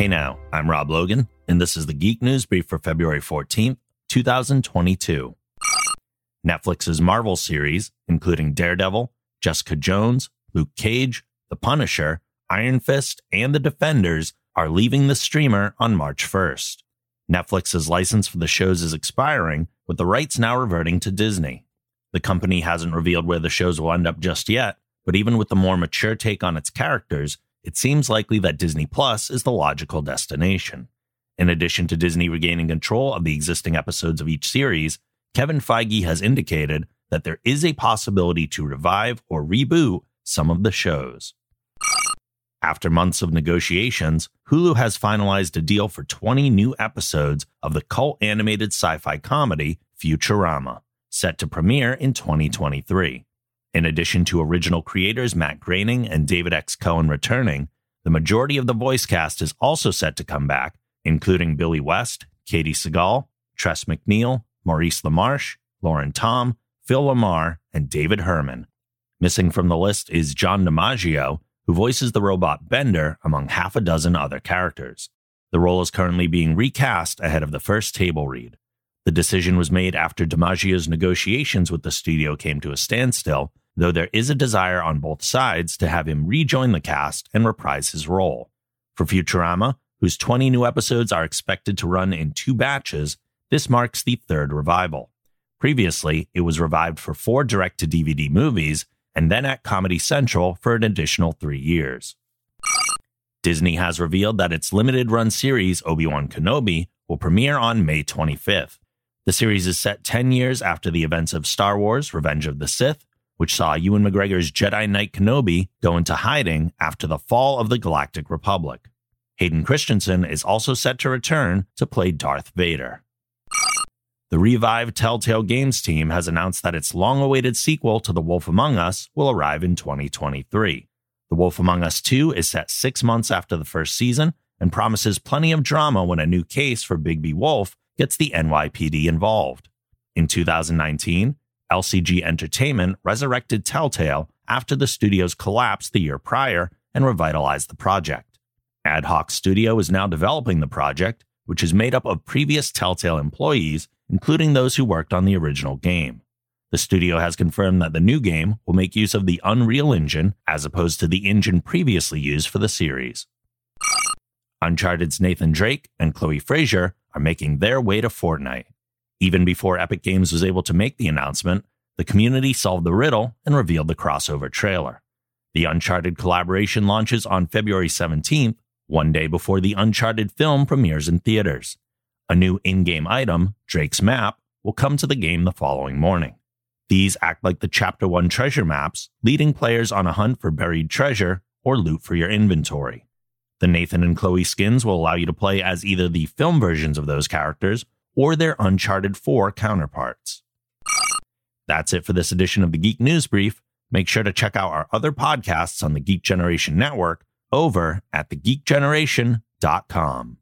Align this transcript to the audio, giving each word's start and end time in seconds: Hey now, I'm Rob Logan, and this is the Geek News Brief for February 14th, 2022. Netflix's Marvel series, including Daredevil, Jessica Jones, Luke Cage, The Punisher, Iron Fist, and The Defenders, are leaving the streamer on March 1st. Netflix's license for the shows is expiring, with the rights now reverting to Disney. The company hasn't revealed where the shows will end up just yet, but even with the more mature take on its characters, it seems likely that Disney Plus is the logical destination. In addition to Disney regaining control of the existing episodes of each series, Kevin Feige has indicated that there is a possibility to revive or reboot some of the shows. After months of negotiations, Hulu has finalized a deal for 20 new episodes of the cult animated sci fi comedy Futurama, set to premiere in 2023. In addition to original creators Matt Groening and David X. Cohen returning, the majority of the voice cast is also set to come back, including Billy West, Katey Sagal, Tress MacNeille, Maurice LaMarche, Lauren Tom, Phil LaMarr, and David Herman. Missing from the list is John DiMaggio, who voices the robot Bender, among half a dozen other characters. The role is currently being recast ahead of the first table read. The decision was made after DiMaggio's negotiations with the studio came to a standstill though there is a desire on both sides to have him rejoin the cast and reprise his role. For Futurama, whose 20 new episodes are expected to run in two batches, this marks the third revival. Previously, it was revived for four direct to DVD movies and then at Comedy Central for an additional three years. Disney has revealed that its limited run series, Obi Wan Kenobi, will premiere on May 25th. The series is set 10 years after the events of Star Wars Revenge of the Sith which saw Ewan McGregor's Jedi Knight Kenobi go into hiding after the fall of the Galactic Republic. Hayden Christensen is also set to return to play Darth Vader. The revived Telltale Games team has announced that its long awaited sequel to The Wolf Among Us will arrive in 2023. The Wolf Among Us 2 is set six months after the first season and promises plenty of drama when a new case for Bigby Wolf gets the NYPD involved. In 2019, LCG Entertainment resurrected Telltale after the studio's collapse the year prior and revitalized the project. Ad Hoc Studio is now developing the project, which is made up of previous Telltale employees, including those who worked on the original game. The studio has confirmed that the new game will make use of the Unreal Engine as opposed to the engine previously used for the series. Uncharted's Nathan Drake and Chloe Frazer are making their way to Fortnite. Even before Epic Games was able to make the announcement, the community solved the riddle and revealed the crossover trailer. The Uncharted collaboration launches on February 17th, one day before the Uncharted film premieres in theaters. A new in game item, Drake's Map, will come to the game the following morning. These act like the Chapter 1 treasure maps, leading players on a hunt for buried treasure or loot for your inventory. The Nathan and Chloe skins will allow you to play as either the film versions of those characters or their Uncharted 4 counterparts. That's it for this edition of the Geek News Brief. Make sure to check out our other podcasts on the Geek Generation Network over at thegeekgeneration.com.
Hey 0.00 0.08
now, 0.08 0.38
I'm 0.50 0.70
Rob 0.70 0.88
Logan, 0.88 1.28
and 1.46 1.60
this 1.60 1.76
is 1.76 1.84
the 1.84 1.92
Geek 1.92 2.22
News 2.22 2.46
Brief 2.46 2.66
for 2.66 2.78
February 2.78 3.20
14th, 3.20 3.76
2022. 4.08 5.36
Netflix's 6.42 7.02
Marvel 7.02 7.36
series, 7.36 7.92
including 8.08 8.54
Daredevil, 8.54 9.12
Jessica 9.42 9.76
Jones, 9.76 10.30
Luke 10.54 10.70
Cage, 10.74 11.22
The 11.50 11.56
Punisher, 11.56 12.22
Iron 12.48 12.80
Fist, 12.80 13.20
and 13.30 13.54
The 13.54 13.58
Defenders, 13.58 14.32
are 14.56 14.70
leaving 14.70 15.08
the 15.08 15.14
streamer 15.14 15.74
on 15.78 15.96
March 15.96 16.26
1st. 16.26 16.78
Netflix's 17.30 17.90
license 17.90 18.26
for 18.26 18.38
the 18.38 18.46
shows 18.46 18.80
is 18.80 18.94
expiring, 18.94 19.68
with 19.86 19.98
the 19.98 20.06
rights 20.06 20.38
now 20.38 20.56
reverting 20.56 20.98
to 21.00 21.10
Disney. 21.10 21.66
The 22.14 22.20
company 22.20 22.60
hasn't 22.60 22.94
revealed 22.94 23.26
where 23.26 23.38
the 23.38 23.50
shows 23.50 23.78
will 23.78 23.92
end 23.92 24.06
up 24.06 24.18
just 24.18 24.48
yet, 24.48 24.78
but 25.04 25.14
even 25.14 25.36
with 25.36 25.50
the 25.50 25.56
more 25.56 25.76
mature 25.76 26.14
take 26.14 26.42
on 26.42 26.56
its 26.56 26.70
characters, 26.70 27.36
it 27.62 27.76
seems 27.76 28.10
likely 28.10 28.38
that 28.40 28.58
Disney 28.58 28.86
Plus 28.86 29.30
is 29.30 29.42
the 29.42 29.52
logical 29.52 30.02
destination. 30.02 30.88
In 31.38 31.48
addition 31.48 31.86
to 31.88 31.96
Disney 31.96 32.28
regaining 32.28 32.68
control 32.68 33.14
of 33.14 33.24
the 33.24 33.34
existing 33.34 33.76
episodes 33.76 34.20
of 34.20 34.28
each 34.28 34.48
series, 34.48 34.98
Kevin 35.34 35.60
Feige 35.60 36.04
has 36.04 36.20
indicated 36.20 36.86
that 37.10 37.24
there 37.24 37.40
is 37.44 37.64
a 37.64 37.72
possibility 37.72 38.46
to 38.48 38.66
revive 38.66 39.22
or 39.28 39.44
reboot 39.44 40.00
some 40.22 40.50
of 40.50 40.62
the 40.62 40.72
shows. 40.72 41.34
After 42.62 42.90
months 42.90 43.22
of 43.22 43.32
negotiations, 43.32 44.28
Hulu 44.50 44.76
has 44.76 44.98
finalized 44.98 45.56
a 45.56 45.62
deal 45.62 45.88
for 45.88 46.04
20 46.04 46.50
new 46.50 46.74
episodes 46.78 47.46
of 47.62 47.72
the 47.72 47.80
cult 47.80 48.18
animated 48.20 48.72
sci 48.72 48.98
fi 48.98 49.16
comedy 49.16 49.78
Futurama, 49.98 50.82
set 51.08 51.38
to 51.38 51.46
premiere 51.46 51.94
in 51.94 52.12
2023. 52.12 53.24
In 53.72 53.84
addition 53.84 54.24
to 54.26 54.40
original 54.40 54.82
creators 54.82 55.36
Matt 55.36 55.60
Groening 55.60 56.08
and 56.08 56.26
David 56.26 56.52
X. 56.52 56.74
Cohen 56.74 57.08
returning, 57.08 57.68
the 58.02 58.10
majority 58.10 58.56
of 58.56 58.66
the 58.66 58.74
voice 58.74 59.06
cast 59.06 59.40
is 59.40 59.54
also 59.60 59.92
set 59.92 60.16
to 60.16 60.24
come 60.24 60.48
back, 60.48 60.74
including 61.04 61.54
Billy 61.54 61.78
West, 61.78 62.26
Katey 62.50 62.74
Sagal, 62.74 63.28
Tress 63.56 63.84
MacNeille, 63.84 64.42
Maurice 64.64 65.02
LaMarche, 65.02 65.56
Lauren 65.82 66.10
Tom, 66.10 66.56
Phil 66.82 67.04
LaMarr, 67.04 67.58
and 67.72 67.88
David 67.88 68.22
Herman. 68.22 68.66
Missing 69.20 69.52
from 69.52 69.68
the 69.68 69.76
list 69.76 70.10
is 70.10 70.34
John 70.34 70.64
DiMaggio, 70.64 71.38
who 71.66 71.72
voices 71.72 72.10
the 72.10 72.22
robot 72.22 72.68
Bender, 72.68 73.18
among 73.22 73.50
half 73.50 73.76
a 73.76 73.80
dozen 73.80 74.16
other 74.16 74.40
characters. 74.40 75.10
The 75.52 75.60
role 75.60 75.80
is 75.80 75.92
currently 75.92 76.26
being 76.26 76.56
recast 76.56 77.20
ahead 77.20 77.44
of 77.44 77.52
the 77.52 77.60
first 77.60 77.94
table 77.94 78.26
read. 78.26 78.56
The 79.04 79.12
decision 79.12 79.56
was 79.56 79.70
made 79.70 79.94
after 79.94 80.26
DiMaggio's 80.26 80.88
negotiations 80.88 81.70
with 81.70 81.82
the 81.82 81.90
studio 81.90 82.34
came 82.34 82.60
to 82.60 82.72
a 82.72 82.76
standstill 82.76 83.52
though 83.80 83.90
there 83.90 84.10
is 84.12 84.28
a 84.28 84.34
desire 84.34 84.82
on 84.82 84.98
both 84.98 85.22
sides 85.22 85.74
to 85.78 85.88
have 85.88 86.06
him 86.06 86.26
rejoin 86.26 86.72
the 86.72 86.80
cast 86.80 87.30
and 87.32 87.46
reprise 87.46 87.92
his 87.92 88.06
role. 88.06 88.50
For 88.94 89.06
Futurama, 89.06 89.76
whose 90.00 90.18
20 90.18 90.50
new 90.50 90.66
episodes 90.66 91.10
are 91.10 91.24
expected 91.24 91.78
to 91.78 91.88
run 91.88 92.12
in 92.12 92.32
two 92.32 92.52
batches, 92.52 93.16
this 93.50 93.70
marks 93.70 94.02
the 94.02 94.16
third 94.16 94.52
revival. 94.52 95.10
Previously, 95.58 96.28
it 96.34 96.42
was 96.42 96.60
revived 96.60 96.98
for 96.98 97.14
four 97.14 97.42
direct 97.42 97.80
to 97.80 97.86
DVD 97.86 98.30
movies 98.30 98.84
and 99.14 99.30
then 99.30 99.46
at 99.46 99.62
Comedy 99.62 99.98
Central 99.98 100.58
for 100.60 100.74
an 100.74 100.84
additional 100.84 101.32
three 101.32 101.58
years. 101.58 102.16
Disney 103.42 103.76
has 103.76 103.98
revealed 103.98 104.36
that 104.36 104.52
its 104.52 104.74
limited 104.74 105.10
run 105.10 105.30
series, 105.30 105.82
Obi 105.86 106.06
Wan 106.06 106.28
Kenobi, 106.28 106.88
will 107.08 107.16
premiere 107.16 107.56
on 107.56 107.86
May 107.86 108.04
25th. 108.04 108.78
The 109.24 109.32
series 109.32 109.66
is 109.66 109.78
set 109.78 110.04
10 110.04 110.32
years 110.32 110.60
after 110.60 110.90
the 110.90 111.02
events 111.02 111.32
of 111.32 111.46
Star 111.46 111.78
Wars 111.78 112.12
Revenge 112.12 112.46
of 112.46 112.58
the 112.58 112.68
Sith 112.68 113.06
which 113.40 113.54
saw 113.54 113.72
Ewan 113.72 114.04
McGregor's 114.04 114.52
Jedi 114.52 114.86
Knight 114.86 115.14
Kenobi 115.14 115.70
go 115.82 115.96
into 115.96 116.14
hiding 116.14 116.74
after 116.78 117.06
the 117.06 117.18
fall 117.18 117.58
of 117.58 117.70
the 117.70 117.78
Galactic 117.78 118.28
Republic. 118.28 118.90
Hayden 119.38 119.64
Christensen 119.64 120.26
is 120.26 120.44
also 120.44 120.74
set 120.74 120.98
to 120.98 121.08
return 121.08 121.64
to 121.76 121.86
play 121.86 122.12
Darth 122.12 122.52
Vader. 122.54 123.02
The 124.28 124.38
revived 124.38 124.94
Telltale 124.94 125.42
Games 125.42 125.80
team 125.80 126.10
has 126.10 126.28
announced 126.28 126.62
that 126.64 126.74
its 126.74 126.94
long 126.94 127.22
awaited 127.22 127.56
sequel 127.56 127.98
to 128.00 128.12
The 128.12 128.20
Wolf 128.20 128.46
Among 128.46 128.76
Us 128.76 129.08
will 129.14 129.30
arrive 129.30 129.64
in 129.64 129.74
2023. 129.74 130.86
The 131.30 131.34
Wolf 131.34 131.58
Among 131.58 131.82
Us 131.82 132.02
2 132.02 132.32
is 132.32 132.46
set 132.46 132.70
six 132.70 133.02
months 133.02 133.30
after 133.30 133.56
the 133.56 133.64
first 133.64 133.96
season 133.96 134.34
and 134.60 134.70
promises 134.70 135.18
plenty 135.18 135.50
of 135.50 135.62
drama 135.62 136.04
when 136.04 136.20
a 136.20 136.26
new 136.26 136.44
case 136.44 136.82
for 136.82 136.98
Bigby 136.98 137.32
Wolf 137.32 137.74
gets 137.96 138.18
the 138.18 138.32
NYPD 138.34 139.06
involved. 139.06 139.70
In 140.14 140.26
2019, 140.26 141.36
LCG 141.70 142.22
Entertainment 142.22 142.98
resurrected 143.04 143.64
Telltale 143.64 144.28
after 144.48 144.74
the 144.74 144.86
studio's 144.86 145.34
collapse 145.34 145.88
the 145.88 146.00
year 146.00 146.18
prior 146.18 146.70
and 146.94 147.06
revitalized 147.06 147.70
the 147.70 147.76
project. 147.76 148.38
Ad 148.84 149.04
Hoc 149.04 149.30
Studio 149.30 149.78
is 149.78 149.90
now 149.90 150.06
developing 150.06 150.60
the 150.60 150.66
project, 150.66 151.24
which 151.46 151.62
is 151.62 151.74
made 151.74 151.94
up 151.94 152.06
of 152.06 152.24
previous 152.24 152.72
Telltale 152.72 153.18
employees, 153.18 153.88
including 154.08 154.52
those 154.52 154.76
who 154.76 154.84
worked 154.84 155.12
on 155.12 155.24
the 155.24 155.36
original 155.36 155.76
game. 155.76 156.22
The 156.72 156.78
studio 156.78 157.18
has 157.18 157.36
confirmed 157.36 157.82
that 157.82 157.92
the 157.92 158.00
new 158.00 158.20
game 158.20 158.56
will 158.64 158.74
make 158.74 158.94
use 158.94 159.14
of 159.14 159.26
the 159.26 159.40
Unreal 159.42 159.92
Engine 159.92 160.34
as 160.46 160.64
opposed 160.64 161.00
to 161.00 161.08
the 161.08 161.28
engine 161.28 161.60
previously 161.60 162.20
used 162.20 162.48
for 162.48 162.58
the 162.58 162.68
series. 162.68 163.26
Uncharted's 164.62 165.20
Nathan 165.20 165.52
Drake 165.52 165.88
and 165.98 166.14
Chloe 166.14 166.38
Frazer 166.38 166.94
are 167.14 167.20
making 167.20 167.58
their 167.58 167.80
way 167.80 168.00
to 168.00 168.08
Fortnite. 168.08 168.66
Even 169.20 169.44
before 169.44 169.78
Epic 169.78 170.02
Games 170.02 170.32
was 170.32 170.42
able 170.42 170.62
to 170.62 170.72
make 170.72 170.96
the 170.96 171.06
announcement, 171.06 171.66
the 171.98 172.04
community 172.04 172.54
solved 172.54 172.84
the 172.84 172.94
riddle 172.94 173.36
and 173.44 173.54
revealed 173.54 173.88
the 173.88 173.94
crossover 173.94 174.50
trailer. 174.50 175.02
The 175.52 175.66
Uncharted 175.66 176.16
collaboration 176.16 176.86
launches 176.86 177.26
on 177.26 177.46
February 177.46 177.88
17th, 177.88 178.56
one 178.86 179.12
day 179.12 179.26
before 179.26 179.60
the 179.60 179.74
Uncharted 179.74 180.32
film 180.32 180.64
premieres 180.64 181.06
in 181.06 181.18
theaters. 181.18 181.76
A 182.30 182.34
new 182.34 182.60
in 182.64 182.82
game 182.82 183.06
item, 183.06 183.56
Drake's 183.66 184.00
Map, 184.00 184.38
will 184.64 184.72
come 184.72 184.96
to 184.96 185.06
the 185.06 185.14
game 185.14 185.44
the 185.44 185.52
following 185.52 185.98
morning. 185.98 186.36
These 186.88 187.18
act 187.20 187.44
like 187.44 187.60
the 187.60 187.68
Chapter 187.68 188.08
1 188.08 188.30
treasure 188.30 188.64
maps, 188.64 189.10
leading 189.22 189.52
players 189.52 189.92
on 189.92 190.06
a 190.06 190.12
hunt 190.12 190.40
for 190.40 190.50
buried 190.50 190.88
treasure 190.88 191.42
or 191.62 191.76
loot 191.76 192.02
for 192.02 192.14
your 192.14 192.30
inventory. 192.30 193.06
The 193.60 193.66
Nathan 193.66 194.02
and 194.02 194.16
Chloe 194.16 194.44
skins 194.44 194.86
will 194.86 194.94
allow 194.94 195.14
you 195.14 195.26
to 195.26 195.32
play 195.32 195.62
as 195.62 195.84
either 195.84 196.08
the 196.08 196.26
film 196.26 196.58
versions 196.58 196.96
of 196.96 197.06
those 197.06 197.28
characters 197.28 197.84
or 198.20 198.36
their 198.36 198.54
Uncharted 198.58 199.16
4 199.16 199.50
counterparts. 199.50 200.42
That's 201.66 201.94
it 201.94 202.04
for 202.04 202.12
this 202.12 202.30
edition 202.30 202.62
of 202.62 202.70
the 202.70 202.76
Geek 202.76 203.00
News 203.00 203.26
Brief. 203.26 203.62
Make 203.90 204.08
sure 204.08 204.22
to 204.22 204.30
check 204.30 204.56
out 204.56 204.72
our 204.72 204.86
other 204.92 205.10
podcasts 205.10 205.82
on 205.82 205.94
the 205.94 206.00
Geek 206.00 206.22
Generation 206.22 206.76
Network 206.76 207.24
over 207.50 208.02
at 208.12 208.28
thegeekgeneration.com. 208.28 210.36